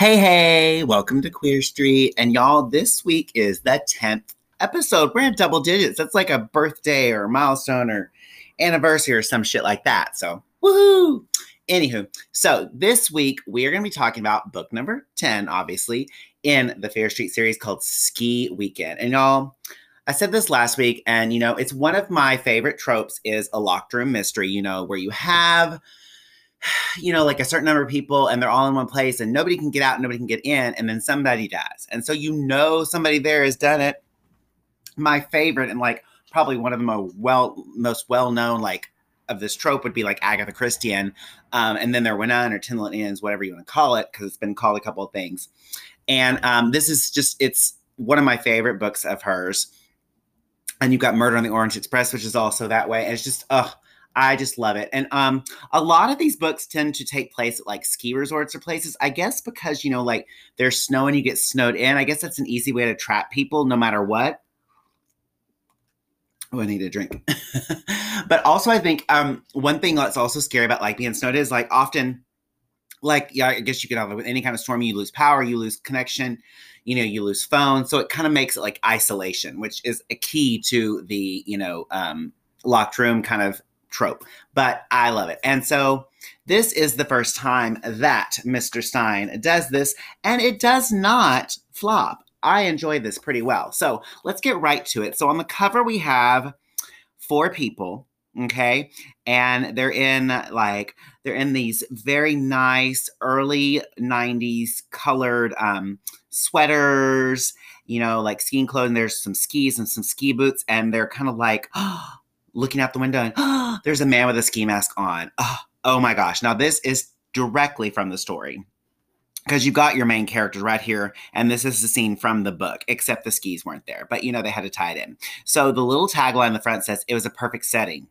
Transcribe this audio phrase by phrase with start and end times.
[0.00, 2.14] Hey, hey, welcome to Queer Street.
[2.16, 5.12] And y'all, this week is the 10th episode.
[5.14, 5.98] We're in double digits.
[5.98, 8.10] That's like a birthday or a milestone or
[8.58, 10.16] anniversary or some shit like that.
[10.16, 11.26] So, woohoo!
[11.68, 16.08] Anywho, so this week we are going to be talking about book number 10, obviously,
[16.44, 19.00] in the Fear Street series called Ski Weekend.
[19.00, 19.58] And y'all,
[20.06, 23.50] I said this last week, and you know, it's one of my favorite tropes is
[23.52, 25.78] a locked room mystery, you know, where you have
[26.98, 29.32] you know, like a certain number of people and they're all in one place and
[29.32, 31.86] nobody can get out, nobody can get in, and then somebody dies.
[31.90, 34.02] And so you know somebody there has done it.
[34.96, 38.88] My favorite and like probably one of the most well most well known like
[39.28, 41.12] of this trope would be like Agatha Christie and
[41.52, 44.08] um, and then there went on or Ten Ends, whatever you want to call it,
[44.10, 45.48] because it's been called a couple of things.
[46.08, 49.68] And um, this is just it's one of my favorite books of hers.
[50.80, 53.04] And you've got Murder on the Orient Express, which is also that way.
[53.04, 53.72] And it's just, oh,
[54.16, 54.88] I just love it.
[54.92, 58.54] And um a lot of these books tend to take place at like ski resorts
[58.54, 58.96] or places.
[59.00, 61.96] I guess because you know like there's snow and you get snowed in.
[61.96, 64.42] I guess that's an easy way to trap people no matter what.
[66.52, 67.22] Oh, I need a drink.
[68.28, 71.50] but also I think um one thing that's also scary about like being snowed is
[71.50, 72.24] like often
[73.02, 75.42] like yeah, I guess you could have with any kind of storm, you lose power,
[75.42, 76.38] you lose connection,
[76.84, 77.86] you know, you lose phone.
[77.86, 81.56] So it kind of makes it like isolation, which is a key to the, you
[81.56, 82.32] know, um
[82.64, 84.24] locked room kind of trope,
[84.54, 85.38] but I love it.
[85.44, 86.06] And so
[86.46, 88.82] this is the first time that Mr.
[88.82, 92.24] Stine does this, and it does not flop.
[92.42, 93.72] I enjoy this pretty well.
[93.72, 95.18] So let's get right to it.
[95.18, 96.54] So on the cover, we have
[97.18, 98.06] four people,
[98.44, 98.90] okay?
[99.26, 105.98] And they're in like, they're in these very nice early 90s colored um,
[106.30, 107.52] sweaters,
[107.84, 108.94] you know, like skiing clothing.
[108.94, 112.14] There's some skis and some ski boots, and they're kind of like, oh,
[112.54, 115.30] looking out the window and oh, there's a man with a ski mask on.
[115.38, 116.42] Oh, oh my gosh.
[116.42, 118.64] Now, this is directly from the story
[119.44, 122.52] because you've got your main characters right here, and this is the scene from the
[122.52, 124.06] book, except the skis weren't there.
[124.10, 125.16] But you know, they had to tie it in.
[125.44, 128.08] So the little tagline in the front says it was a perfect setting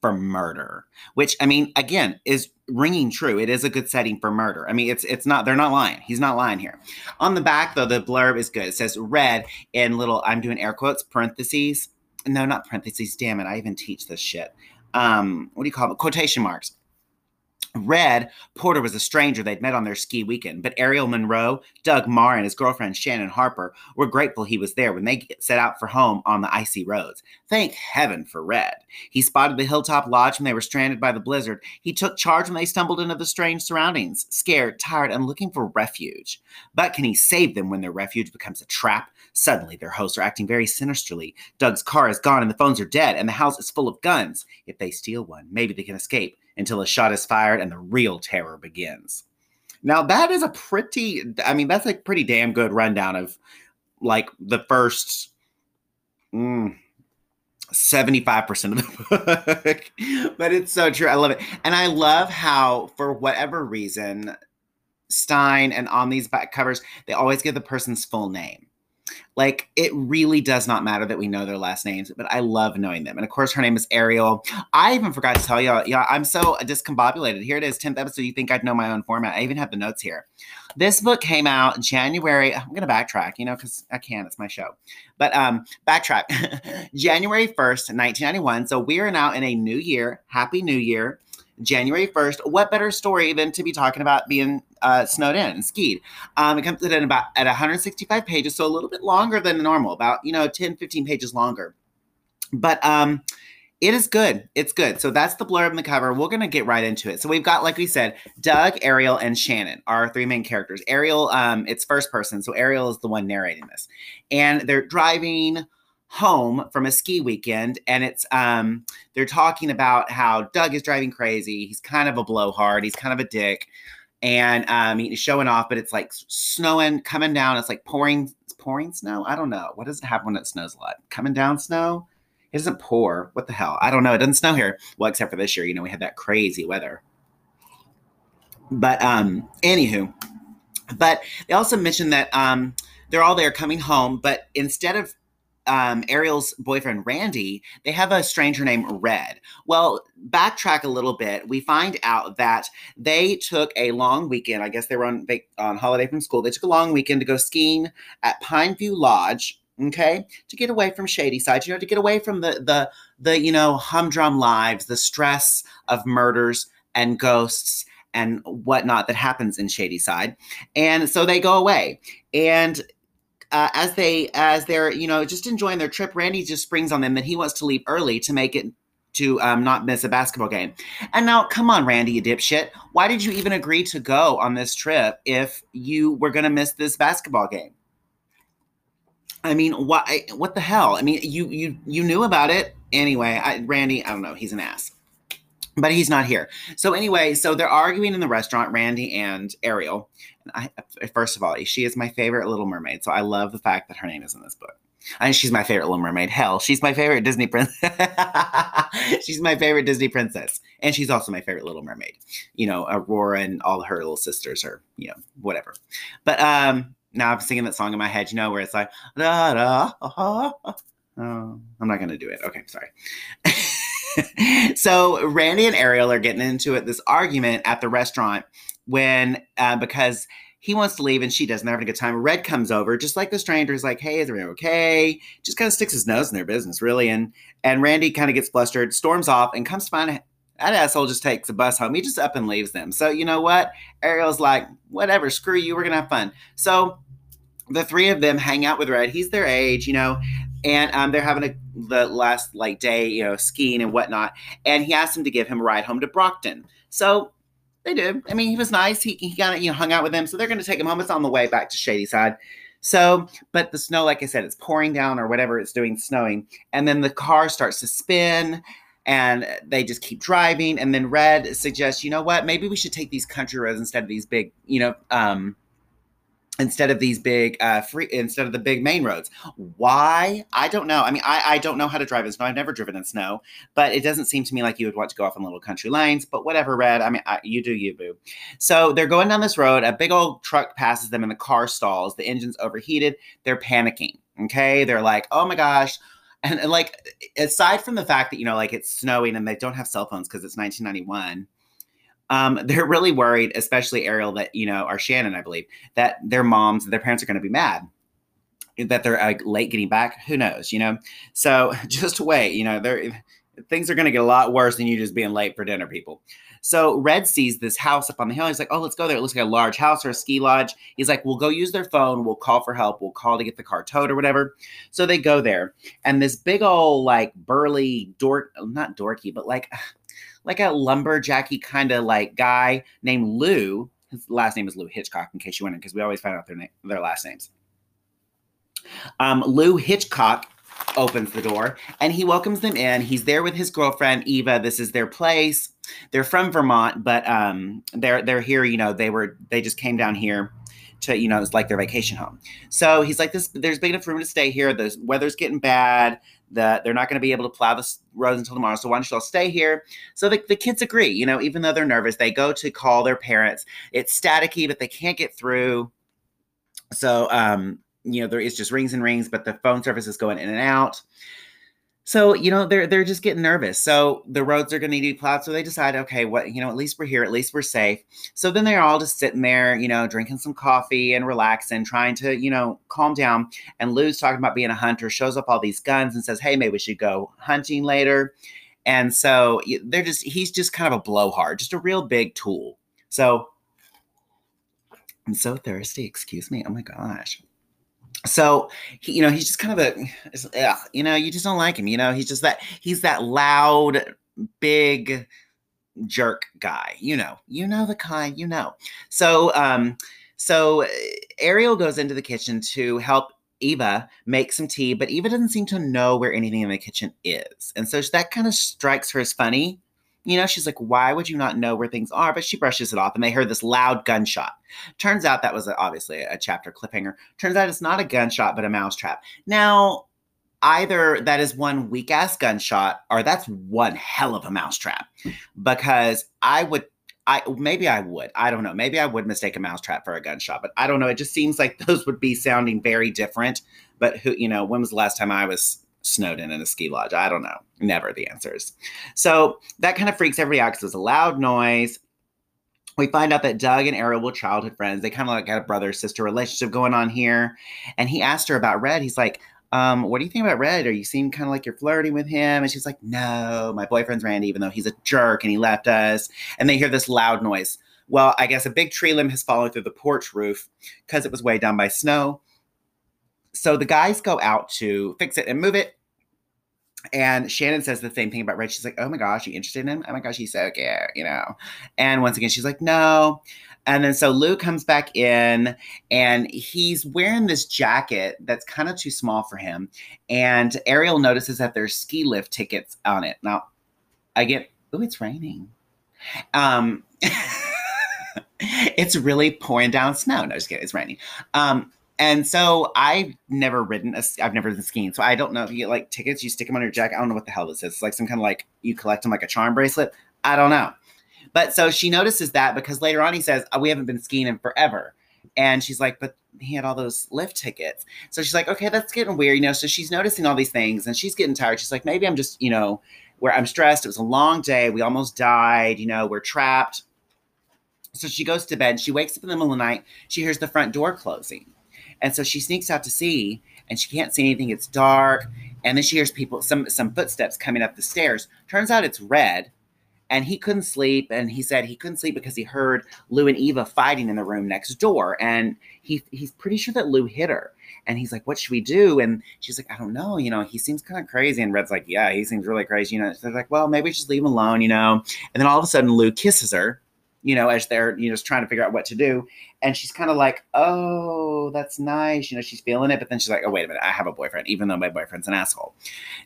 [0.00, 3.38] for murder, which I mean, again, is ringing true.
[3.38, 4.68] It is a good setting for murder.
[4.68, 6.00] I mean, it's it's not they're not lying.
[6.02, 6.78] He's not lying here.
[7.20, 8.66] On the back though, the blurb is good.
[8.66, 11.88] It says red in little I'm doing air quotes parentheses
[12.26, 13.16] no, not parentheses.
[13.16, 13.44] Damn it.
[13.44, 14.54] I even teach this shit.
[14.94, 15.98] Um, what do you call it?
[15.98, 16.72] Quotation marks.
[17.76, 22.06] Red, Porter was a stranger they'd met on their ski weekend, but Ariel Monroe, Doug
[22.06, 25.80] Marr, and his girlfriend Shannon Harper were grateful he was there when they set out
[25.80, 27.24] for home on the icy roads.
[27.48, 28.74] Thank heaven for Red.
[29.10, 31.64] He spotted the hilltop lodge when they were stranded by the blizzard.
[31.82, 35.66] He took charge when they stumbled into the strange surroundings, scared, tired, and looking for
[35.66, 36.40] refuge.
[36.76, 39.10] But can he save them when their refuge becomes a trap?
[39.32, 41.34] Suddenly, their hosts are acting very sinisterly.
[41.58, 44.00] Doug's car is gone and the phones are dead, and the house is full of
[44.00, 44.46] guns.
[44.64, 47.78] If they steal one, maybe they can escape until a shot is fired and the
[47.78, 49.24] real terror begins.
[49.82, 53.36] Now, that is a pretty, I mean, that's a pretty damn good rundown of
[54.00, 55.30] like the first
[56.34, 56.74] mm,
[57.72, 60.36] 75% of the book.
[60.38, 61.08] but it's so true.
[61.08, 61.40] I love it.
[61.64, 64.36] And I love how, for whatever reason,
[65.10, 68.66] Stine and on these back covers, they always give the person's full name.
[69.36, 72.76] Like it really does not matter that we know their last names, but I love
[72.76, 73.18] knowing them.
[73.18, 74.44] And of course, her name is Ariel.
[74.72, 77.42] I even forgot to tell y'all, yeah, I'm so discombobulated.
[77.42, 78.22] Here it is, 10th episode.
[78.22, 79.36] You think I'd know my own format.
[79.36, 80.26] I even have the notes here.
[80.76, 82.54] This book came out January.
[82.54, 84.76] I'm gonna backtrack, you know, because I can, it's my show.
[85.18, 86.24] But um, backtrack.
[86.94, 88.66] January 1st, 1991.
[88.68, 90.22] So we are now in a new year.
[90.26, 91.18] Happy New Year.
[91.62, 92.50] January 1st.
[92.50, 96.00] What better story than to be talking about being uh, snowed in and skied?
[96.36, 99.92] Um, it comes in about at 165 pages, so a little bit longer than normal,
[99.92, 101.74] about, you know, 10, 15 pages longer.
[102.52, 103.22] But um,
[103.80, 104.48] it is good.
[104.54, 105.00] It's good.
[105.00, 106.12] So that's the blurb in the cover.
[106.14, 107.20] We're going to get right into it.
[107.20, 110.82] So we've got, like we said, Doug, Ariel, and Shannon are three main characters.
[110.88, 112.42] Ariel, um, it's first person.
[112.42, 113.86] So Ariel is the one narrating this.
[114.30, 115.66] And they're driving
[116.14, 121.10] home from a ski weekend and it's um they're talking about how Doug is driving
[121.10, 121.66] crazy.
[121.66, 122.84] He's kind of a blowhard.
[122.84, 123.66] He's kind of a dick.
[124.22, 127.56] And um he's showing off, but it's like snowing, coming down.
[127.56, 129.24] It's like pouring it's pouring snow.
[129.26, 129.72] I don't know.
[129.74, 130.98] What does it happen when it snows a lot?
[131.10, 132.06] Coming down snow?
[132.52, 133.30] It doesn't pour.
[133.32, 133.76] What the hell?
[133.80, 134.14] I don't know.
[134.14, 134.78] It doesn't snow here.
[134.96, 137.02] Well, except for this year, you know, we had that crazy weather.
[138.70, 140.14] But um, anywho,
[140.96, 142.76] but they also mentioned that um
[143.10, 145.12] they're all there coming home, but instead of
[145.66, 149.40] um, Ariel's boyfriend Randy, they have a stranger named Red.
[149.66, 151.48] Well, backtrack a little bit.
[151.48, 154.62] We find out that they took a long weekend.
[154.62, 155.26] I guess they were on
[155.58, 156.42] on holiday from school.
[156.42, 157.90] They took a long weekend to go skiing
[158.22, 159.60] at Pineview Lodge.
[159.82, 163.40] Okay, to get away from Shadyside, you know, to get away from the the the
[163.40, 167.84] you know humdrum lives, the stress of murders and ghosts
[168.14, 170.36] and whatnot that happens in Shadyside.
[170.76, 172.00] And so they go away.
[172.32, 172.80] And
[173.54, 177.00] uh, as they as they're you know just enjoying their trip, Randy just springs on
[177.00, 178.66] them that he wants to leave early to make it
[179.14, 180.74] to um, not miss a basketball game.
[181.12, 182.70] And now, come on, Randy, you dipshit.
[182.92, 186.50] Why did you even agree to go on this trip if you were going to
[186.50, 187.72] miss this basketball game?
[189.44, 190.96] I mean, what what the hell?
[190.96, 193.40] I mean, you you you knew about it anyway.
[193.42, 194.34] I, Randy, I don't know.
[194.34, 194.90] He's an ass
[195.76, 196.48] but he's not here.
[196.76, 200.08] So anyway, so they're arguing in the restaurant, Randy and Ariel.
[200.44, 200.68] And
[201.00, 203.88] I, first of all, she is my favorite Little Mermaid, so I love the fact
[203.88, 204.76] that her name is in this book.
[205.20, 206.30] I she's my favorite Little Mermaid.
[206.30, 207.76] Hell, she's my favorite Disney princess.
[209.24, 212.16] she's my favorite Disney princess, and she's also my favorite Little Mermaid.
[212.54, 215.74] You know, Aurora and all her little sisters are, you know, whatever.
[216.24, 218.30] But um, now I'm singing that song in my head.
[218.30, 219.92] You know, where it's like da da.
[221.16, 222.40] Oh, I'm not gonna do it.
[222.44, 222.88] Okay, sorry.
[224.76, 228.44] so Randy and Ariel are getting into it this argument at the restaurant
[228.86, 230.26] when uh, because
[230.60, 231.66] he wants to leave and she doesn't.
[231.66, 232.16] Having a good time.
[232.16, 235.66] Red comes over, just like the stranger is like, "Hey, is everything okay?" Just kind
[235.66, 237.08] of sticks his nose in their business, really.
[237.08, 237.32] And
[237.62, 240.24] and Randy kind of gets flustered, storms off, and comes to find that
[240.60, 241.94] asshole just takes a bus home.
[241.94, 242.92] He just up and leaves them.
[242.92, 243.72] So you know what?
[244.02, 245.76] Ariel's like, "Whatever, screw you.
[245.76, 246.98] We're gonna have fun." So
[247.68, 249.10] the three of them hang out with Red.
[249.10, 250.18] He's their age, you know
[250.64, 251.54] and um, they're having a
[251.88, 254.32] the last like day, you know, skiing and whatnot.
[254.64, 256.64] And he asked him to give him a ride home to Brockton.
[256.88, 257.32] So
[257.84, 258.22] they did.
[258.28, 259.02] I mean, he was nice.
[259.02, 260.26] He, he of you know hung out with them.
[260.26, 261.00] So they're going to take him home.
[261.00, 262.36] It's on the way back to Shadyside.
[262.80, 266.46] So, but the snow, like I said, it's pouring down or whatever it's doing, snowing,
[266.72, 268.62] and then the car starts to spin.
[269.06, 270.78] And they just keep driving.
[270.78, 272.46] And then Red suggests, you know what?
[272.46, 275.56] Maybe we should take these country roads instead of these big, you know, um,
[276.58, 279.30] instead of these big uh free instead of the big main roads.
[279.56, 280.44] Why?
[280.52, 281.02] I don't know.
[281.02, 282.46] I mean i i don't know how to drive in snow.
[282.46, 283.42] I've never driven in snow
[283.74, 285.60] but it doesn't seem to me like you would want to go off on little
[285.60, 287.00] country lanes but whatever red.
[287.00, 288.16] I mean I, you do you boo.
[288.58, 289.84] So they're going down this road.
[289.84, 292.16] A big old truck passes them and the car stalls.
[292.16, 293.16] The engine's overheated.
[293.44, 294.84] They're panicking okay?
[294.84, 295.98] They're like oh my gosh.
[296.44, 296.94] And, and like
[297.38, 300.06] aside from the fact that you know like it's snowing and they don't have cell
[300.06, 301.48] phones because it's 1991
[302.30, 306.44] um, they're really worried, especially Ariel, that you know, or Shannon, I believe, that their
[306.44, 307.86] moms, their parents are going to be mad
[308.78, 310.24] that they're uh, late getting back.
[310.26, 310.98] Who knows, you know?
[311.32, 312.54] So just wait.
[312.54, 313.22] You know, they're
[313.68, 315.86] things are going to get a lot worse than you just being late for dinner,
[315.86, 316.20] people.
[316.60, 318.46] So Red sees this house up on the hill.
[318.46, 319.18] He's like, "Oh, let's go there.
[319.18, 321.72] It looks like a large house or a ski lodge." He's like, "We'll go use
[321.72, 322.24] their phone.
[322.24, 323.02] We'll call for help.
[323.02, 324.56] We'll call to get the car towed or whatever."
[324.90, 325.74] So they go there,
[326.06, 329.70] and this big old like burly dork, not dorky, but like
[330.44, 333.90] like a lumberjacky kind of like guy named Lou.
[334.10, 336.46] His last name is Lou Hitchcock, in case you wonder, because we always find out
[336.46, 337.50] their name, their last names.
[339.18, 340.46] Um, Lou Hitchcock
[340.96, 343.00] opens the door and he welcomes them in.
[343.00, 344.60] He's there with his girlfriend Eva.
[344.62, 345.70] This is their place.
[346.10, 348.64] They're from Vermont, but um, they're they're here.
[348.64, 350.52] You know, they were they just came down here
[351.04, 352.38] to you know it's like their vacation home.
[352.68, 353.48] So he's like this.
[353.48, 354.72] There's big enough room to stay here.
[354.72, 356.20] The weather's getting bad
[356.54, 358.76] that they're not going to be able to plow the roads until tomorrow.
[358.76, 359.84] So why don't you all stay here?
[360.14, 363.02] So the, the kids agree, you know, even though they're nervous, they go to call
[363.02, 363.66] their parents.
[363.92, 365.90] It's staticky, but they can't get through.
[366.92, 370.16] So, um, you know, there is just rings and rings, but the phone service is
[370.16, 371.02] going in and out.
[372.06, 373.78] So, you know, they're they're just getting nervous.
[373.78, 375.42] So the roads are gonna need to be plowed.
[375.42, 378.00] So they decide, okay, what you know, at least we're here, at least we're safe.
[378.34, 382.14] So then they're all just sitting there, you know, drinking some coffee and relaxing, trying
[382.16, 383.48] to, you know, calm down.
[383.80, 386.56] And Lou's talking about being a hunter, shows up all these guns and says, Hey,
[386.56, 388.34] maybe we should go hunting later.
[388.84, 392.78] And so they're just he's just kind of a blowhard, just a real big tool.
[393.08, 393.48] So
[395.26, 396.64] I'm so thirsty, excuse me.
[396.66, 397.42] Oh my gosh
[398.26, 401.78] so he, you know he's just kind of a you know you just don't like
[401.78, 404.14] him you know he's just that he's that loud
[404.60, 405.26] big
[406.06, 408.74] jerk guy you know you know the kind you know.
[409.10, 409.96] So um
[410.36, 410.88] so uh,
[411.38, 415.64] ariel goes into the kitchen to help eva make some tea but eva doesn't seem
[415.66, 419.20] to know where anything in the kitchen is and so that kind of strikes her
[419.20, 419.78] as funny
[420.24, 422.32] you know, she's like, why would you not know where things are?
[422.32, 424.52] But she brushes it off and they heard this loud gunshot.
[424.98, 427.14] Turns out that was obviously a chapter cliffhanger.
[427.38, 429.22] Turns out it's not a gunshot, but a mousetrap.
[429.46, 430.06] Now,
[430.62, 435.06] either that is one weak ass gunshot or that's one hell of a mousetrap
[435.62, 436.86] because I would.
[437.26, 438.30] I maybe I would.
[438.34, 438.74] I don't know.
[438.74, 441.06] Maybe I would mistake a mousetrap for a gunshot, but I don't know.
[441.06, 443.62] It just seems like those would be sounding very different.
[443.98, 446.66] But who, you know, when was the last time I was snowed in in a
[446.66, 447.12] ski lodge?
[447.12, 447.58] I don't know.
[447.80, 448.72] Never the answers.
[449.14, 451.98] So that kind of freaks everybody out because it was a loud noise.
[452.96, 455.02] We find out that Doug and Ariel were childhood friends.
[455.02, 457.56] They kind of like got a brother sister relationship going on here.
[457.98, 459.02] And he asked her about Red.
[459.02, 459.40] He's like,
[459.72, 460.86] um, what do you think about Red?
[460.86, 462.62] Are you seem kind of like you're flirting with him?
[462.62, 465.88] And she's like, no, my boyfriend's Randy, even though he's a jerk and he left
[465.88, 466.28] us.
[466.60, 467.78] And they hear this loud noise.
[468.08, 470.68] Well, I guess a big tree limb has fallen through the porch roof
[471.06, 472.40] because it was weighed down by snow.
[473.54, 475.96] So the guys go out to fix it and move it.
[477.12, 478.72] And Shannon says the same thing about Red.
[478.72, 480.04] She's like, "Oh my gosh, you interested in him?
[480.08, 481.54] Oh my gosh, he's so cute," you know.
[481.98, 483.42] And once again, she's like, "No."
[483.86, 485.76] And then so Lou comes back in,
[486.10, 489.90] and he's wearing this jacket that's kind of too small for him.
[490.30, 493.36] And Ariel notices that there's ski lift tickets on it.
[493.42, 493.64] Now,
[494.36, 495.68] I get, oh, it's raining.
[496.54, 497.04] Um,
[498.60, 500.46] it's really pouring down snow.
[500.46, 500.82] No, just kidding.
[500.82, 501.18] It's raining.
[501.52, 505.12] Um, and so I've never ridden a, I've never been skiing.
[505.12, 507.16] So I don't know if you get like tickets, you stick them on your jacket.
[507.16, 507.94] I don't know what the hell this is.
[507.94, 510.12] It's like some kind of like you collect them like a charm bracelet.
[510.44, 510.92] I don't know.
[511.52, 514.46] But so she notices that because later on he says, oh, we haven't been skiing
[514.46, 515.14] in forever.
[515.56, 518.04] And she's like, but he had all those lift tickets.
[518.30, 519.72] So she's like, okay, that's getting weird, you know.
[519.72, 521.80] So she's noticing all these things and she's getting tired.
[521.80, 523.00] She's like, maybe I'm just, you know,
[523.38, 524.04] where I'm stressed.
[524.04, 524.90] It was a long day.
[524.90, 527.02] We almost died, you know, we're trapped.
[528.12, 529.00] So she goes to bed.
[529.00, 530.04] She wakes up in the middle of the night.
[530.28, 531.66] She hears the front door closing.
[532.22, 534.70] And so she sneaks out to see, and she can't see anything.
[534.70, 535.46] It's dark.
[535.84, 538.48] And then she hears people, some some footsteps coming up the stairs.
[538.68, 539.70] Turns out it's Red.
[540.30, 541.28] And he couldn't sleep.
[541.30, 544.42] And he said he couldn't sleep because he heard Lou and Eva fighting in the
[544.42, 545.36] room next door.
[545.38, 547.72] And he he's pretty sure that Lou hit her.
[548.06, 549.20] And he's like, What should we do?
[549.20, 550.38] And she's like, I don't know.
[550.38, 551.60] You know, he seems kind of crazy.
[551.62, 553.16] And Red's like, Yeah, he seems really crazy.
[553.16, 555.22] You know, so they're like, Well, maybe just leave him alone, you know.
[555.52, 557.02] And then all of a sudden, Lou kisses her
[557.44, 559.46] you know, as they're, you know, just trying to figure out what to do.
[559.82, 562.50] And she's kind of like, oh, that's nice.
[562.50, 563.20] You know, she's feeling it.
[563.20, 564.02] But then she's like, oh, wait a minute.
[564.02, 565.94] I have a boyfriend, even though my boyfriend's an asshole.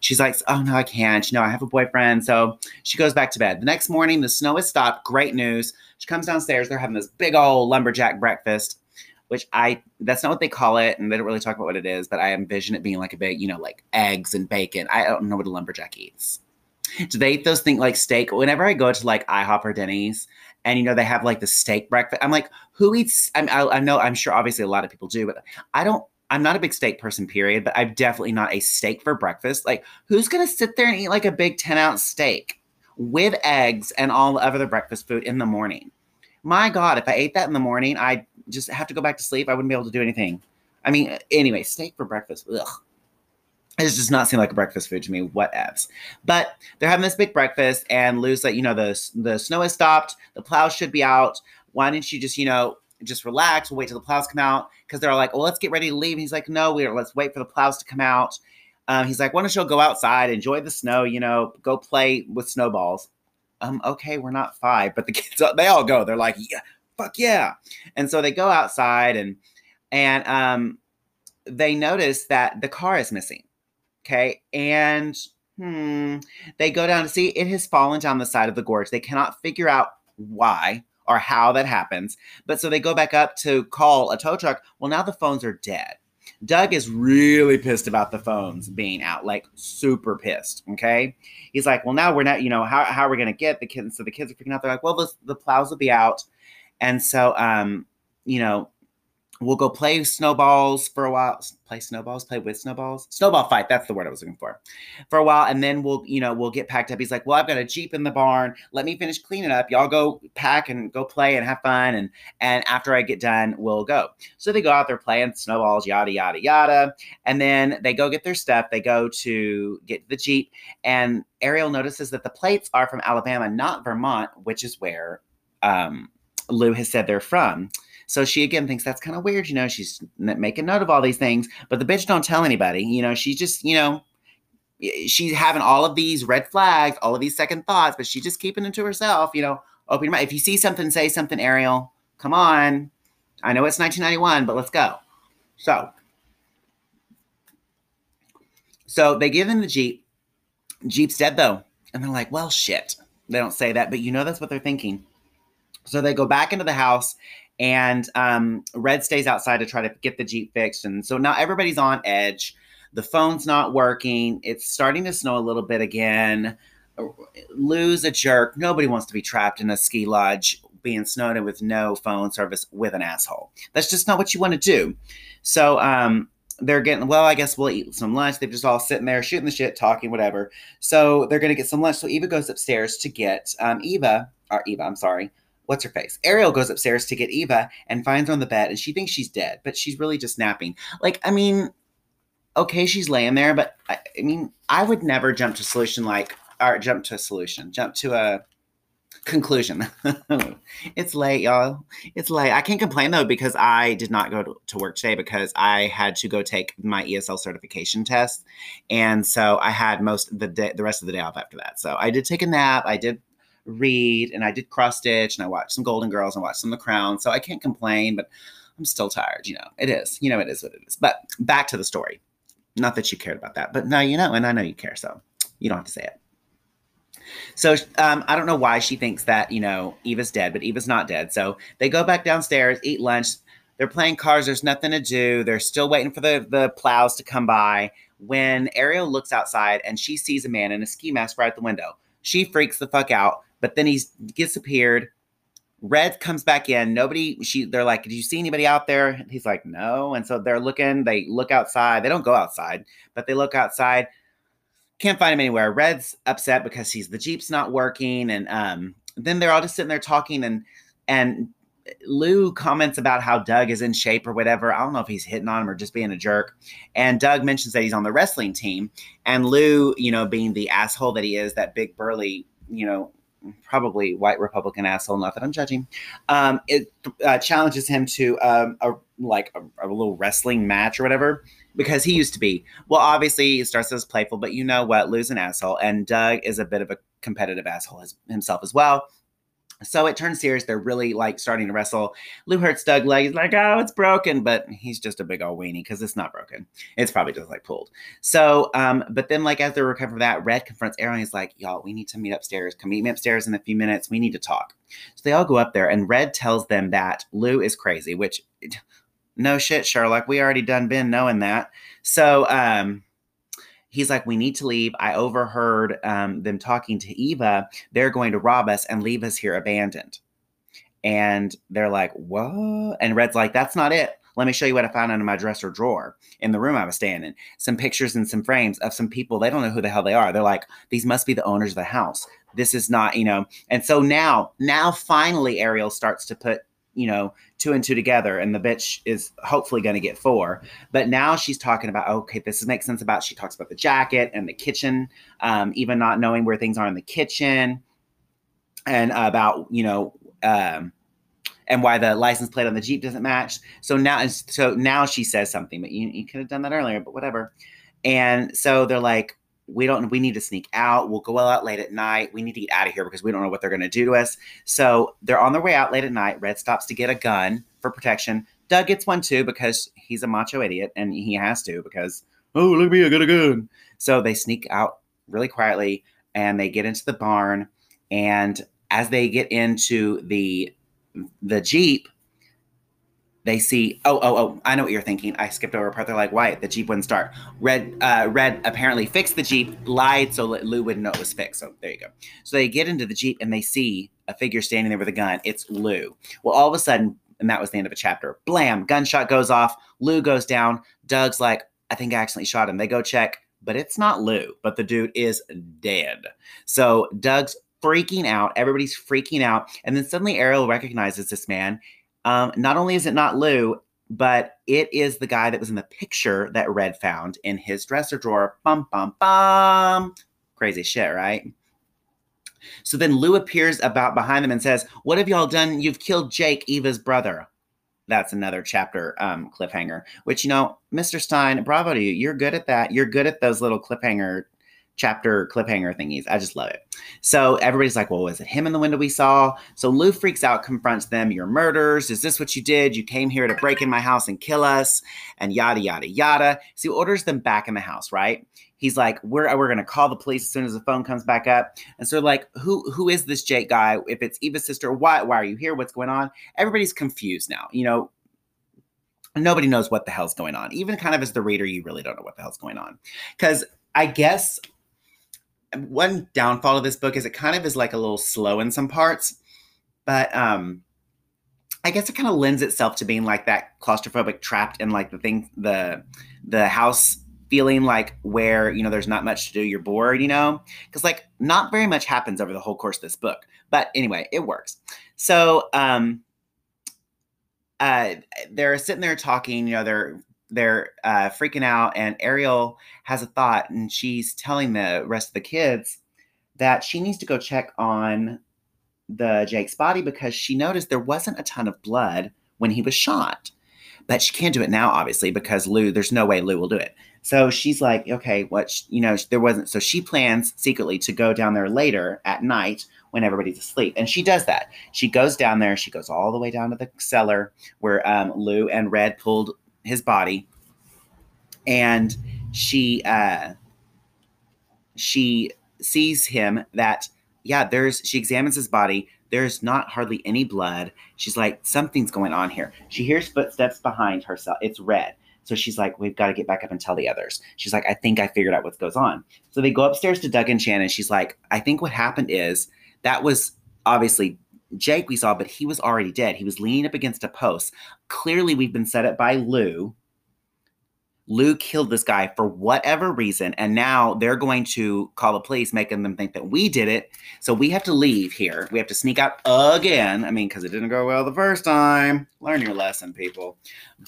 [0.00, 1.30] She's like, oh, no, I can't.
[1.30, 2.24] You know, I have a boyfriend.
[2.24, 3.60] So she goes back to bed.
[3.60, 5.04] The next morning, the snow has stopped.
[5.04, 5.72] Great news.
[5.98, 6.68] She comes downstairs.
[6.68, 8.80] They're having this big old lumberjack breakfast,
[9.28, 10.98] which I, that's not what they call it.
[10.98, 12.08] And they don't really talk about what it is.
[12.08, 14.88] But I envision it being like a big, you know, like eggs and bacon.
[14.90, 16.40] I don't know what a lumberjack eats.
[17.10, 18.32] Do they eat those things like steak?
[18.32, 20.26] Whenever I go to like IHOP or Denny's,
[20.68, 22.22] and you know they have like the steak breakfast.
[22.22, 23.30] I'm like, who eats?
[23.34, 25.42] I'm, I, I know I'm sure obviously a lot of people do, but
[25.74, 26.04] I don't.
[26.30, 27.64] I'm not a big steak person, period.
[27.64, 29.64] But I'm definitely not a steak for breakfast.
[29.64, 32.60] Like, who's gonna sit there and eat like a big ten ounce steak
[32.98, 35.90] with eggs and all the other breakfast food in the morning?
[36.42, 39.16] My God, if I ate that in the morning, I just have to go back
[39.16, 39.48] to sleep.
[39.48, 40.42] I wouldn't be able to do anything.
[40.84, 42.46] I mean, anyway, steak for breakfast.
[42.52, 42.68] Ugh.
[43.78, 45.22] It does not seem like a breakfast food to me.
[45.22, 45.88] What ifs?
[46.24, 49.72] But they're having this big breakfast, and Lou's like, you know, the the snow has
[49.72, 50.16] stopped.
[50.34, 51.40] The plows should be out.
[51.72, 53.70] Why didn't you just, you know, just relax?
[53.70, 55.90] We'll wait till the plows come out because they're all like, well, let's get ready
[55.90, 56.14] to leave.
[56.14, 58.38] And he's like, no, we're let's wait for the plows to come out.
[58.88, 62.26] Um, he's like, why don't you go outside, enjoy the snow, you know, go play
[62.32, 63.08] with snowballs.
[63.60, 66.04] Um, okay, we're not five, but the kids they all go.
[66.04, 66.60] They're like, yeah,
[66.96, 67.54] fuck yeah.
[67.96, 69.36] And so they go outside and
[69.92, 70.78] and um
[71.44, 73.44] they notice that the car is missing.
[74.08, 74.40] Okay.
[74.54, 75.16] And
[75.58, 76.18] hmm,
[76.56, 78.88] they go down to see it has fallen down the side of the gorge.
[78.90, 82.16] They cannot figure out why or how that happens.
[82.46, 84.62] But so they go back up to call a tow truck.
[84.78, 85.96] Well, now the phones are dead.
[86.44, 90.62] Doug is really pissed about the phones being out, like super pissed.
[90.70, 91.16] Okay.
[91.52, 93.60] He's like, well, now we're not, you know, how, how are we going to get
[93.60, 93.96] the kids?
[93.96, 94.62] So the kids are freaking out.
[94.62, 96.24] They're like, well, the, the plows will be out.
[96.80, 97.86] And so, um,
[98.24, 98.70] you know,
[99.40, 103.06] we'll go play snowballs for a while play snowballs play with snowballs?
[103.10, 104.60] Snowball fight that's the word i was looking for.
[105.10, 106.98] For a while and then we'll you know we'll get packed up.
[106.98, 108.54] He's like well i've got a jeep in the barn.
[108.72, 109.70] Let me finish cleaning up.
[109.70, 113.54] Y'all go pack and go play and have fun and and after i get done
[113.58, 114.08] we'll go.
[114.38, 116.94] So they go out there playing snowballs yada yada yada.
[117.24, 118.66] And then they go get their stuff.
[118.70, 120.50] They go to get the jeep.
[120.84, 125.20] And ariel notices that the plates are from alabama not vermont which is where
[125.62, 126.08] um,
[126.48, 127.70] lou has said they're from
[128.08, 129.48] so she again thinks that's kind of weird.
[129.48, 132.82] You know, she's making note of all these things, but the bitch don't tell anybody.
[132.82, 134.02] You know, she's just, you know,
[135.06, 138.40] she's having all of these red flags, all of these second thoughts, but she's just
[138.40, 139.32] keeping them to herself.
[139.34, 140.24] You know, open your mind.
[140.24, 141.92] If you see something, say something, Ariel.
[142.16, 142.90] Come on.
[143.42, 144.96] I know it's 1991, but let's go.
[145.58, 145.90] So,
[148.86, 150.06] so they give him the Jeep.
[150.86, 151.62] Jeep's dead though.
[151.92, 152.96] And they're like, well, shit.
[153.28, 155.04] They don't say that, but you know that's what they're thinking.
[155.84, 157.14] So they go back into the house
[157.58, 160.84] and um, Red stays outside to try to get the Jeep fixed.
[160.84, 162.54] And so now everybody's on edge.
[162.92, 164.40] The phone's not working.
[164.42, 166.56] It's starting to snow a little bit again.
[167.54, 168.56] Lou's a jerk.
[168.56, 172.32] Nobody wants to be trapped in a ski lodge being snowed in with no phone
[172.32, 173.50] service with an asshole.
[173.72, 174.96] That's just not what you want to do.
[175.42, 176.28] So um,
[176.60, 178.38] they're getting, well, I guess we'll eat some lunch.
[178.38, 180.50] They're just all sitting there shooting the shit, talking, whatever.
[180.80, 181.96] So they're going to get some lunch.
[181.96, 185.30] So Eva goes upstairs to get um, Eva, or Eva, I'm sorry,
[185.68, 186.18] what's her face?
[186.24, 189.12] Ariel goes upstairs to get Eva and finds her on the bed, and she thinks
[189.12, 190.74] she's dead, but she's really just napping.
[191.02, 191.68] Like, I mean,
[192.56, 196.34] okay, she's laying there, but I, I mean, I would never jump to solution like,
[196.58, 198.40] or jump to a solution, jump to a
[199.26, 199.86] conclusion.
[200.96, 201.84] it's late, y'all.
[202.14, 202.50] It's late.
[202.50, 205.82] I can't complain though because I did not go to, to work today because I
[205.82, 208.42] had to go take my ESL certification test,
[208.88, 211.78] and so I had most the day, the rest of the day off after that.
[211.78, 212.84] So I did take a nap.
[212.86, 213.20] I did
[213.68, 216.70] read, and I did cross stitch, and I watched some Golden Girls and watched some
[216.70, 217.20] The Crown.
[217.20, 218.28] So I can't complain, but
[218.78, 219.46] I'm still tired.
[219.46, 220.18] You know, it is.
[220.20, 220.96] You know, it is what it is.
[220.96, 222.20] But back to the story.
[222.76, 224.96] Not that you cared about that, but now you know, and I know you care,
[224.96, 225.20] so
[225.58, 226.20] you don't have to say it.
[227.54, 230.88] So um, I don't know why she thinks that you know Eva's dead, but Eva's
[230.88, 231.32] not dead.
[231.32, 233.28] So they go back downstairs, eat lunch.
[233.76, 234.46] They're playing cards.
[234.46, 235.44] There's nothing to do.
[235.44, 237.90] They're still waiting for the the plows to come by.
[238.18, 241.56] When Ariel looks outside and she sees a man in a ski mask right at
[241.56, 241.96] the window,
[242.28, 243.40] she freaks the fuck out.
[243.60, 245.08] But then he's disappeared.
[245.80, 246.94] Red comes back in.
[246.94, 247.42] Nobody.
[247.42, 247.64] She.
[247.64, 251.04] They're like, "Did you see anybody out there?" He's like, "No." And so they're looking.
[251.04, 252.02] They look outside.
[252.02, 254.08] They don't go outside, but they look outside
[254.98, 255.72] can't find him anywhere.
[255.72, 259.88] Red's upset because he's the Jeep's not working, and um, then they're all just sitting
[259.88, 260.64] there talking, and
[261.06, 261.48] and
[262.06, 264.72] Lou comments about how Doug is in shape or whatever.
[264.72, 266.56] I don't know if he's hitting on him or just being a jerk.
[266.94, 268.90] And Doug mentions that he's on the wrestling team,
[269.26, 273.12] and Lou, you know, being the asshole that he is, that big burly, you know,
[273.62, 275.18] probably white Republican asshole.
[275.18, 275.86] Not that I'm judging.
[276.28, 276.92] Um, it
[277.24, 281.44] uh, challenges him to um, a like a, a little wrestling match or whatever
[281.76, 282.64] because he used to be.
[282.88, 285.10] Well, obviously, he starts as playful, but you know what?
[285.10, 288.74] Lou's an asshole, and Doug is a bit of a competitive asshole as, himself as
[288.74, 289.06] well.
[289.82, 290.64] So it turns serious.
[290.64, 292.14] They're really like starting to wrestle.
[292.46, 293.26] Lou hurts Doug leg.
[293.26, 296.32] He's like, oh, it's broken, but he's just a big old weenie because it's not
[296.32, 296.66] broken.
[296.96, 297.90] It's probably just like pulled.
[298.20, 301.20] So, um, but then like as they recover that, Red confronts Aaron.
[301.20, 302.74] He's like, y'all, we need to meet upstairs.
[302.74, 304.10] Come meet me upstairs in a few minutes.
[304.10, 304.74] We need to talk.
[305.14, 308.42] So they all go up there, and Red tells them that Lou is crazy, which
[309.36, 310.26] no shit, Sherlock.
[310.26, 311.70] We already done been knowing that.
[312.02, 313.04] So um,
[313.90, 314.94] he's like, we need to leave.
[315.00, 317.68] I overheard um, them talking to Eva.
[317.92, 320.18] They're going to rob us and leave us here abandoned.
[321.04, 322.96] And they're like, what?
[323.00, 324.18] And Red's like, that's not it.
[324.36, 326.84] Let me show you what I found under my dresser drawer in the room I
[326.84, 327.34] was staying in.
[327.56, 329.38] Some pictures and some frames of some people.
[329.38, 330.32] They don't know who the hell they are.
[330.32, 332.24] They're like, these must be the owners of the house.
[332.54, 333.46] This is not, you know.
[333.68, 336.60] And so now, now finally, Ariel starts to put
[336.98, 340.62] you know, two and two together, and the bitch is hopefully going to get four.
[340.90, 343.22] But now she's talking about, okay, this makes sense about.
[343.22, 345.08] She talks about the jacket and the kitchen,
[345.40, 347.82] um, even not knowing where things are in the kitchen,
[348.86, 350.92] and about you know, um,
[351.68, 353.60] and why the license plate on the Jeep doesn't match.
[353.80, 356.98] So now, so now she says something, but you, you could have done that earlier,
[356.98, 357.52] but whatever.
[358.04, 359.36] And so they're like,
[359.68, 361.10] we don't we need to sneak out.
[361.10, 362.32] We'll go out late at night.
[362.32, 363.88] We need to get out of here because we don't know what they're going to
[363.88, 364.36] do to us.
[364.64, 366.40] So they're on their way out late at night.
[366.40, 368.46] Red stops to get a gun for protection.
[368.68, 372.66] Doug gets one too because he's a macho idiot and he has to because oh
[372.66, 373.68] look at me i got a gun.
[373.98, 376.04] So they sneak out really quietly
[376.34, 377.68] and they get into the barn
[378.10, 380.74] and as they get into the
[381.42, 382.08] the jeep
[383.44, 385.34] they see oh oh oh i know what you're thinking.
[385.38, 386.06] I skipped over a part.
[386.06, 386.56] They're like why?
[386.56, 387.32] The jeep wouldn't start.
[387.60, 391.60] Red uh, red apparently fixed the jeep lied so lou wouldn't know it was fixed.
[391.60, 392.08] So there you go.
[392.44, 395.12] So they get into the jeep and they see a figure standing there with a
[395.12, 395.40] gun.
[395.44, 396.16] It's lou.
[396.42, 399.28] Well all of a sudden and that was the end of a chapter blam gunshot
[399.28, 399.76] goes off.
[400.00, 400.82] Lou goes down.
[401.06, 402.76] Doug's like i think i accidentally shot him.
[402.76, 405.42] They go check but it's not lou but the dude is
[405.80, 406.22] dead.
[406.66, 408.52] So doug's freaking out.
[408.56, 409.70] Everybody's freaking out.
[409.84, 411.80] And then suddenly ariel recognizes this man
[412.24, 415.74] um, not only is it not Lou, but it is the guy that was in
[415.74, 418.56] the picture that Red found in his dresser drawer.
[418.64, 420.14] Bum, bum, bum.
[420.56, 421.52] Crazy shit, right?
[422.82, 425.80] So then Lou appears about behind them and says, What have y'all done?
[425.80, 427.46] You've killed Jake, Eva's brother.
[428.08, 431.20] That's another chapter um, cliffhanger, which, you know, Mr.
[431.20, 432.12] Stine, bravo to you.
[432.12, 432.90] You're good at that.
[432.90, 434.44] You're good at those little cliffhanger
[434.98, 436.24] chapter cliffhanger thingies.
[436.28, 436.82] I just love it.
[437.22, 439.56] So everybody's like, well, was it him in the window we saw?
[439.76, 441.32] So Lou freaks out, confronts them.
[441.32, 442.10] You're murderers.
[442.10, 442.96] Is this what you did?
[442.96, 445.00] You came here to break in my house and kill us
[445.38, 446.58] and yada, yada, yada.
[446.74, 448.46] So he orders them back in the house, right?
[448.76, 451.04] He's like, we're, uh, we're going to call the police as soon as the phone
[451.04, 451.76] comes back up.
[451.98, 453.98] And so like, who, who is this Jake guy?
[454.08, 455.74] If it's Eva's sister, why, why are you here?
[455.74, 456.30] What's going on?
[456.56, 457.68] Everybody's confused now.
[457.72, 458.10] You know,
[459.36, 460.72] nobody knows what the hell's going on.
[460.72, 462.98] Even kind of as the reader, you really don't know what the hell's going on.
[463.36, 464.60] Because I guess
[465.76, 468.70] one downfall of this book is it kind of is like a little slow in
[468.70, 469.36] some parts,
[470.04, 470.82] but um,
[471.84, 475.10] I guess it kind of lends itself to being like that claustrophobic, trapped in like
[475.10, 476.04] the thing, the
[476.46, 477.18] the house
[477.50, 481.04] feeling like where you know there's not much to do, you're bored, you know, because
[481.04, 483.46] like not very much happens over the whole course of this book.
[483.70, 484.78] But anyway, it works.
[485.16, 486.22] So um,
[487.80, 488.16] uh,
[488.50, 493.26] they're sitting there talking, you know, they're they're uh, freaking out, and Ariel has a
[493.26, 495.98] thought, and she's telling the rest of the kids
[496.56, 498.40] that she needs to go check on
[499.08, 502.94] the Jake's body because she noticed there wasn't a ton of blood when he was
[502.94, 503.50] shot.
[504.06, 506.76] But she can't do it now, obviously, because Lou, there's no way Lou will do
[506.76, 506.94] it.
[507.22, 509.68] So she's like, okay, what, you know, there wasn't.
[509.68, 513.94] So she plans secretly to go down there later at night when everybody's asleep.
[513.96, 514.70] And she does that.
[514.92, 515.76] She goes down there.
[515.76, 519.50] She goes all the way down to the cellar where um, Lou and Red pulled
[519.88, 520.46] his body.
[521.66, 522.16] And
[522.52, 523.54] she, uh,
[524.96, 527.08] she sees him that,
[527.42, 529.08] yeah, there's, she examines his body.
[529.30, 530.92] There's not hardly any blood.
[531.16, 532.72] She's like, something's going on here.
[532.88, 534.56] She hears footsteps behind herself.
[534.60, 535.14] It's red.
[535.44, 537.40] So she's like, we've got to get back up and tell the others.
[537.56, 539.24] She's like, I think I figured out what goes on.
[539.50, 540.88] So they go upstairs to Doug and Shannon.
[540.88, 542.68] She's like, I think what happened is
[543.02, 543.52] that was
[543.86, 544.36] obviously
[544.76, 546.36] Jake we saw, but he was already dead.
[546.36, 547.72] He was leaning up against a post.
[548.08, 549.94] Clearly, we've been set up by Lou.
[551.30, 555.74] Lou killed this guy for whatever reason, and now they're going to call the police,
[555.74, 557.10] making them think that we did it.
[557.40, 558.66] So we have to leave here.
[558.72, 560.24] We have to sneak out again.
[560.24, 562.26] I mean, because it didn't go well the first time.
[562.40, 563.58] Learn your lesson, people.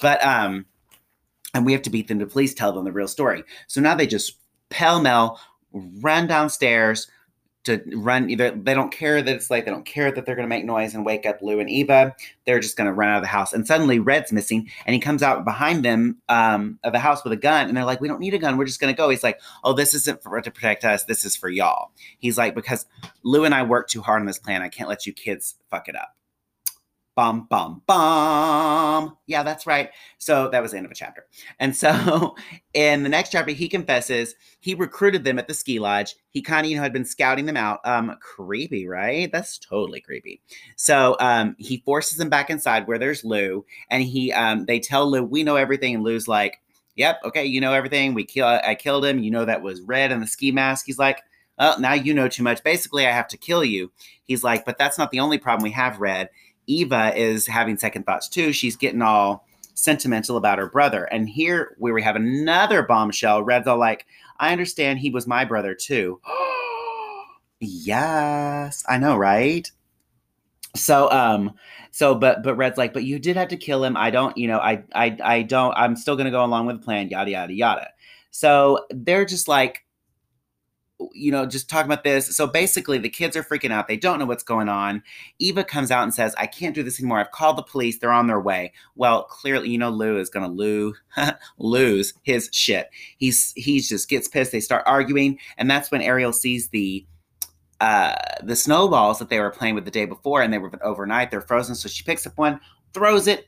[0.00, 0.64] But um,
[1.52, 3.44] and we have to beat them to police, tell them the real story.
[3.66, 4.38] So now they just
[4.70, 5.40] pell mell
[5.72, 7.08] run downstairs
[7.64, 10.46] to run either they don't care that it's late they don't care that they're going
[10.46, 12.14] to make noise and wake up lou and eva.
[12.46, 13.52] They're just going to run out of the house.
[13.52, 17.32] And suddenly red's missing and he comes out behind them um, of the house with
[17.32, 18.56] a gun and they're like we don't need a gun.
[18.56, 19.08] We're just going to go.
[19.08, 21.04] He's like oh this isn't for to protect us.
[21.04, 21.90] This is for y'all.
[22.18, 22.86] He's like because
[23.22, 24.62] lou and i worked too hard on this plan.
[24.62, 26.16] I can't let you kids fuck it up
[27.20, 29.18] Bum, bum, bum.
[29.26, 29.90] Yeah, that's right.
[30.16, 31.26] So that was the end of a chapter.
[31.58, 32.34] And so
[32.72, 36.16] in the next chapter, he confesses he recruited them at the ski lodge.
[36.30, 37.80] He kind of, you know, had been scouting them out.
[37.84, 39.30] Um, creepy, right?
[39.30, 40.40] That's totally creepy.
[40.76, 45.10] So um, he forces them back inside where there's Lou, and he um, they tell
[45.10, 46.62] Lou, we know everything, and Lou's like,
[46.96, 48.14] Yep, okay, you know everything.
[48.14, 49.18] We kill I killed him.
[49.18, 50.86] You know that was red and the ski mask.
[50.86, 51.20] He's like,
[51.58, 52.64] Oh, now you know too much.
[52.64, 53.92] Basically, I have to kill you.
[54.24, 56.30] He's like, but that's not the only problem we have, Red
[56.70, 58.52] Eva is having second thoughts too.
[58.52, 61.04] She's getting all sentimental about her brother.
[61.04, 64.06] And here where we have another bombshell, Red's all like,
[64.38, 66.20] I understand he was my brother too.
[67.60, 69.70] yes, I know, right?
[70.76, 71.54] So um
[71.90, 73.96] so but but Red's like, but you did have to kill him.
[73.96, 76.84] I don't, you know, I I I don't I'm still gonna go along with the
[76.84, 77.88] plan, yada yada yada.
[78.30, 79.84] So they're just like
[81.12, 82.36] you know, just talking about this.
[82.36, 83.88] So basically, the kids are freaking out.
[83.88, 85.02] They don't know what's going on.
[85.38, 87.18] Eva comes out and says, I can't do this anymore.
[87.18, 87.98] I've called the police.
[87.98, 88.72] They're on their way.
[88.94, 91.00] Well, clearly, you know, Lou is going to lose,
[91.58, 92.90] lose his shit.
[93.18, 94.52] He's, he just gets pissed.
[94.52, 95.38] They start arguing.
[95.56, 97.06] And that's when Ariel sees the,
[97.80, 101.30] uh, the snowballs that they were playing with the day before and they were overnight.
[101.30, 101.74] They're frozen.
[101.74, 102.60] So she picks up one,
[102.92, 103.46] throws it,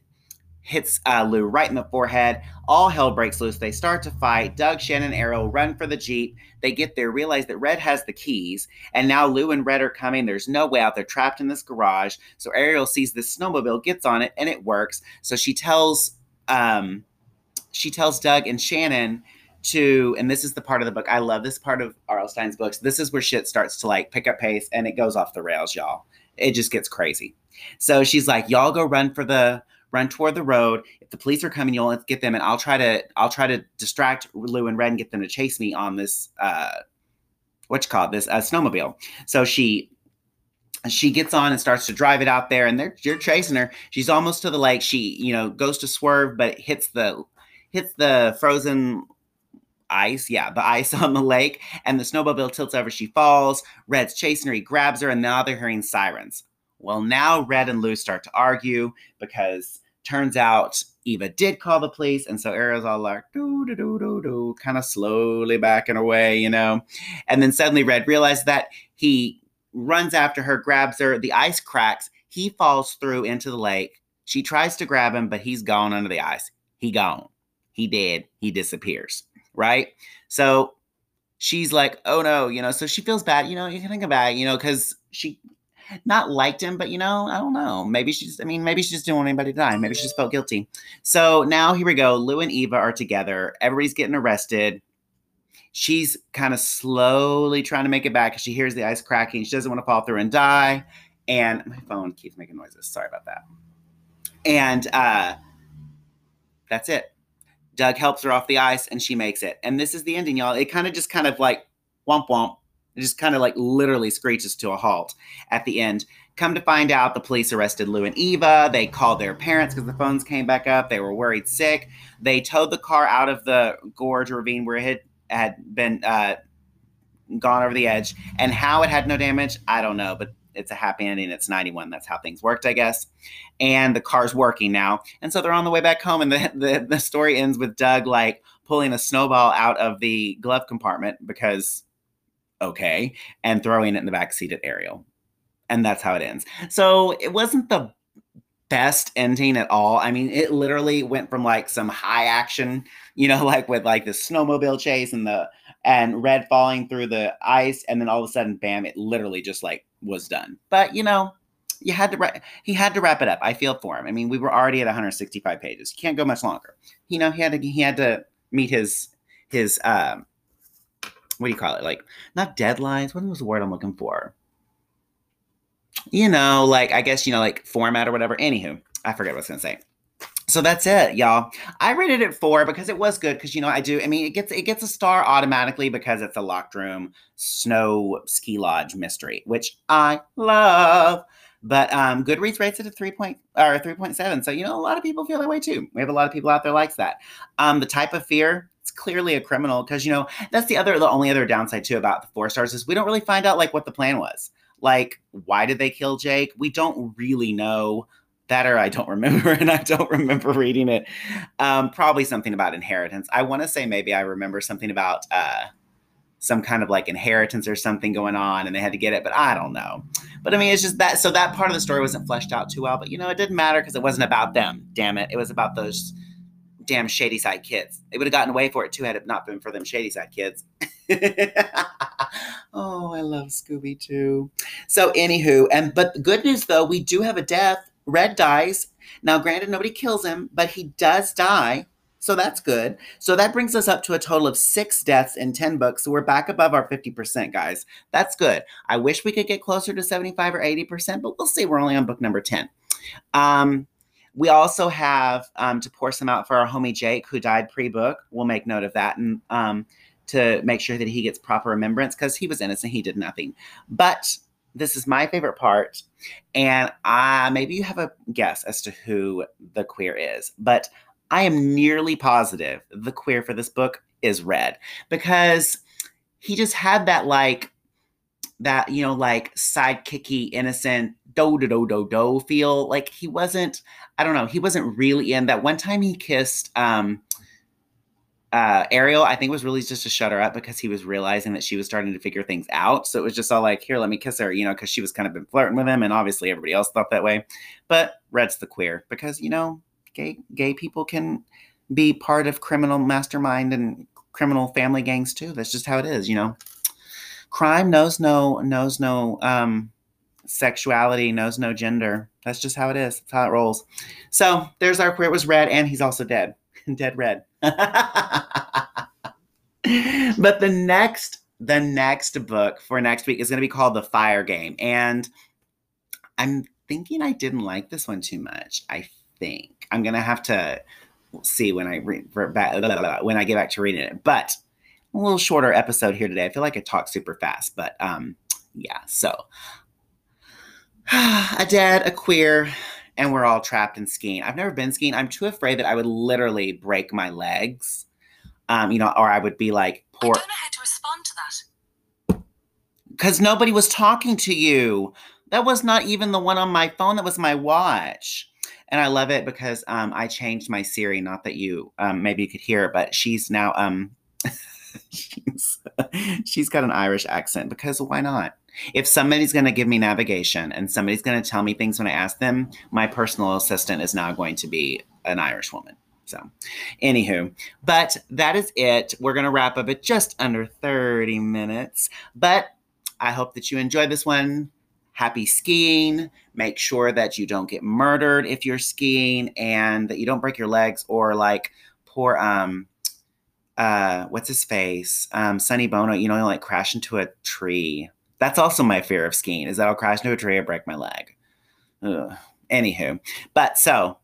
[0.63, 2.43] hits uh, Lou right in the forehead.
[2.69, 3.59] All hell breaks loose.
[3.59, 4.57] They start to fight.
[4.57, 6.37] Doug, Shannon, Ariel run for the Jeep.
[6.61, 9.91] They get there, realize that Red has the keys, and now Lou and Red are
[9.91, 10.25] coming.
[10.25, 10.95] There's no way out.
[10.95, 12.17] They're trapped in this garage.
[12.39, 15.03] So Ariel sees this snowmobile, gets on it, and it works.
[15.23, 16.13] So she tells
[16.49, 17.05] um,
[17.73, 19.23] she tells Doug and Shannon
[19.65, 21.07] to, and this is the part of the book.
[21.09, 22.29] I love this part of R.L.
[22.29, 22.79] Stine's books.
[22.79, 25.43] This is where shit starts to like pick up pace and it goes off the
[25.43, 26.05] rails, y'all.
[26.37, 27.35] It just gets crazy.
[27.79, 30.83] So she's like, y'all go run for the run toward the road.
[31.01, 33.65] If the police are coming, you'll get them, and I'll try to I'll try to
[33.79, 36.73] distract Lou and Red and get them to chase me on this uh,
[37.69, 38.95] what call it, this uh, snowmobile.
[39.27, 39.91] So she
[40.89, 43.71] she gets on and starts to drive it out there, and they're you're chasing her.
[43.91, 44.83] She's almost to the lake.
[44.83, 47.23] She you know goes to swerve, but hits the
[47.71, 49.07] hits the frozen
[49.89, 50.29] ice.
[50.29, 52.91] Yeah, the ice on the lake, and the snowmobile tilts over.
[52.91, 53.63] She falls.
[53.87, 54.55] Red's chasing her.
[54.55, 56.45] He grabs her, and now they're hearing sirens.
[56.79, 61.89] Well, now Red and Lou start to argue because Turns out Eva did call the
[61.89, 65.97] police, and so Ariel's all like, do, do, do, do, do, kind of slowly backing
[65.97, 66.81] away, you know.
[67.29, 69.41] And then suddenly Red realizes that he
[69.73, 74.03] runs after her, grabs her, the ice cracks, he falls through into the lake.
[74.25, 76.51] She tries to grab him, but he's gone under the ice.
[76.79, 77.29] He gone.
[77.73, 78.25] He dead.
[78.41, 79.25] He disappears.
[79.55, 79.89] Right?
[80.29, 80.75] So
[81.43, 84.05] she's like, oh no, you know, so she feels bad, you know, you can think
[84.05, 85.41] about it, you know, because she
[86.05, 87.85] not liked him, but you know, I don't know.
[87.85, 89.77] Maybe she's, I mean, maybe she just didn't want anybody to die.
[89.77, 90.69] Maybe she just felt guilty.
[91.03, 92.17] So now here we go.
[92.17, 93.55] Lou and Eva are together.
[93.61, 94.83] Everybody's getting arrested.
[95.73, 99.45] She's kind of slowly trying to make it back she hears the ice cracking.
[99.45, 100.85] She doesn't want to fall through and die.
[101.29, 102.87] And my phone keeps making noises.
[102.87, 103.45] Sorry about that.
[104.45, 105.37] And uh,
[106.69, 107.13] that's it.
[107.75, 109.59] Doug helps her off the ice and she makes it.
[109.63, 110.55] And this is the ending, y'all.
[110.55, 111.67] It kind of just kind of like
[112.09, 112.57] womp womp
[112.95, 115.15] it just kind of like literally screeches to a halt
[115.51, 116.05] at the end.
[116.37, 118.71] Come to find out, the police arrested Lou and Eva.
[118.73, 120.89] They called their parents because the phones came back up.
[120.89, 121.89] They were worried sick.
[122.21, 126.37] They towed the car out of the gorge ravine where it had, had been uh,
[127.39, 128.15] gone over the edge.
[128.39, 130.17] And how it had no damage, I don't know.
[130.19, 131.31] But it's a happy ending.
[131.31, 131.91] It's 91.
[131.91, 133.07] That's how things worked, I guess.
[133.61, 135.01] And the car's working now.
[135.21, 136.23] And so they're on the way back home.
[136.23, 140.37] And the, the, the story ends with Doug like pulling a snowball out of the
[140.41, 141.85] glove compartment because,
[142.63, 145.05] okay, and throwing it in the back seat at Ariel.
[145.69, 146.45] And that's how it ends.
[146.69, 147.93] So it wasn't the
[148.73, 149.99] best ending at all.
[149.99, 154.07] I mean, it literally went from like some high action, you know, like with like
[154.07, 155.51] the snowmobile chase and the
[155.85, 158.87] and red falling through the ice, and then all of a sudden, bam!
[158.87, 160.57] It literally just like was done.
[160.71, 161.33] But you know,
[161.81, 163.39] you had to ra- he had to wrap it up.
[163.43, 164.07] I feel for him.
[164.07, 165.93] I mean, we were already at 165 pages.
[165.95, 166.77] You can't go much longer.
[167.09, 169.09] You know, he had to he had to meet his
[169.49, 170.25] his um
[171.43, 171.85] what do you call it?
[171.85, 172.03] Like
[172.35, 173.15] not deadlines.
[173.15, 174.35] What was the word I'm looking for?
[176.11, 178.37] you know, like I guess you know, like format or whatever.
[178.37, 179.79] Anywho, I forget what I was gonna say.
[180.49, 181.51] So that's it, y'all.
[181.81, 183.35] I rated it four because it was good.
[183.35, 184.01] Because you know, I do.
[184.01, 188.21] I mean, it gets it gets a star automatically because it's a locked room snow
[188.27, 191.25] ski lodge mystery, which I love.
[191.65, 194.43] But um, Goodreads rates it a three point or three point seven.
[194.43, 195.87] So you know, a lot of people feel that way too.
[195.95, 197.19] We have a lot of people out there likes that.
[197.59, 200.99] Um, the type of fear it's clearly a criminal because you know that's the other
[200.99, 203.57] the only other downside too about the four stars is we don't really find out
[203.57, 204.51] like what the plan was.
[204.81, 206.53] Like why did they kill jake?
[206.59, 208.09] We don't really know.
[208.49, 211.07] That or i don't remember and i don't remember reading it.
[211.61, 213.29] Um, probably something about inheritance.
[213.33, 215.67] I want to say maybe i remember something about uh,
[216.41, 219.23] some kind of like inheritance or something going on and they had to get it
[219.23, 220.03] but i don't know.
[220.43, 222.69] But i mean it's just that so that part of the story wasn't fleshed out
[222.69, 224.89] too well but you know it didn't matter because it wasn't about them.
[224.93, 225.31] Damn it.
[225.31, 226.13] It was about those
[226.93, 229.61] damn Shadyside kids they would have gotten away for it too had it not been
[229.61, 230.65] for them Shadyside kids
[232.73, 234.51] oh, I love Scooby too.
[234.89, 237.79] So, anywho, and but the good news though, we do have a death.
[238.07, 238.89] Red dies.
[239.23, 241.87] Now, granted, nobody kills him, but he does die.
[242.19, 242.99] So that's good.
[243.19, 246.05] So that brings us up to a total of six deaths in 10 books.
[246.05, 247.85] So we're back above our 50%, guys.
[248.13, 248.63] That's good.
[248.89, 251.67] I wish we could get closer to 75 or 80%, but we'll see.
[251.67, 252.69] We're only on book number 10.
[253.35, 253.89] Um,
[254.35, 257.89] we also have um, to pour some out for our homie Jake, who died pre
[257.89, 258.19] book.
[258.31, 259.19] We'll make note of that.
[259.19, 259.87] And um,
[260.29, 262.93] to make sure that he gets proper remembrance because he was innocent.
[262.93, 263.55] He did nothing.
[263.89, 264.37] But
[264.75, 266.03] this is my favorite part.
[266.55, 270.89] And uh, maybe you have a guess as to who the queer is, but
[271.31, 275.79] I am nearly positive the queer for this book is Red because
[276.39, 277.71] he just had that like,
[278.63, 282.89] that, you know, like sidekicky, innocent, do do do do do feel.
[282.89, 283.83] Like he wasn't,
[284.19, 287.23] I don't know, he wasn't really in that one time he kissed, um,
[288.53, 291.55] uh, Ariel, I think, was really just to shut her up because he was realizing
[291.55, 293.07] that she was starting to figure things out.
[293.07, 295.01] So it was just all like, here, let me kiss her, you know, because she
[295.01, 297.47] was kind of been flirting with him, and obviously everybody else thought that way.
[297.89, 299.81] But Red's the queer because you know,
[300.15, 301.43] gay gay people can
[301.95, 305.53] be part of criminal mastermind and criminal family gangs too.
[305.53, 306.57] That's just how it is, you know.
[307.53, 309.93] Crime knows no knows no um,
[310.47, 312.29] sexuality, knows no gender.
[312.45, 313.21] That's just how it is.
[313.21, 313.85] That's how it rolls.
[314.31, 315.29] So there's our queer.
[315.29, 316.55] It was Red, and he's also dead.
[316.97, 317.45] dead red.
[317.63, 317.71] but
[320.61, 324.43] the next the next book for next week is going to be called The Fire
[324.43, 325.29] Game and
[326.39, 328.83] I'm thinking I didn't like this one too much.
[328.91, 330.83] I think I'm going to have to
[331.43, 334.25] see when I read when I get back to reading it.
[334.25, 334.57] But
[335.15, 336.47] a little shorter episode here today.
[336.47, 338.37] I feel like I talk super fast, but um
[338.75, 339.35] yeah, so
[341.13, 342.73] a dad, a queer,
[343.17, 344.43] and we're all trapped in skiing.
[344.43, 345.15] I've never been skiing.
[345.15, 348.07] I'm too afraid that I would literally break my legs.
[348.69, 350.35] Um, you know, or I would be like, poor.
[350.35, 351.33] I don't know how to respond to
[352.29, 352.43] that.
[353.11, 355.13] Because nobody was talking to you.
[355.51, 357.17] That was not even the one on my phone.
[357.17, 358.49] That was my watch.
[358.89, 361.21] And I love it because um, I changed my Siri.
[361.21, 364.13] Not that you, um, maybe you could hear it, but she's now, um,
[365.11, 365.79] she's,
[366.45, 368.57] she's got an Irish accent because why not?
[368.95, 372.09] If somebody's going to give me navigation and somebody's going to tell me things when
[372.09, 375.97] I ask them, my personal assistant is now going to be an Irish woman.
[376.25, 376.51] So,
[377.03, 377.53] anywho,
[377.85, 379.15] but that is it.
[379.21, 382.09] We're going to wrap up at just under 30 minutes.
[382.35, 382.69] But
[383.21, 384.71] I hope that you enjoyed this one.
[385.13, 386.31] Happy skiing.
[386.55, 390.57] Make sure that you don't get murdered if you're skiing and that you don't break
[390.57, 391.71] your legs or like
[392.07, 392.87] poor, um,
[393.77, 395.29] uh, what's his face?
[395.33, 398.11] Um, Sonny Bono, you know, like crash into a tree.
[398.39, 400.87] That's also my fear of skiing is that I'll crash into a tree or break
[400.87, 401.37] my leg.
[402.03, 402.33] Ugh.
[402.71, 403.21] Anywho,
[403.55, 404.19] but so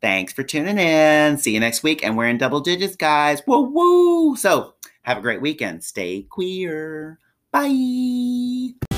[0.00, 1.36] thanks for tuning in.
[1.38, 3.42] See you next week, and we're in double digits, guys.
[3.46, 4.36] Woo woo!
[4.36, 5.84] So have a great weekend.
[5.84, 7.18] Stay queer.
[7.52, 8.93] Bye.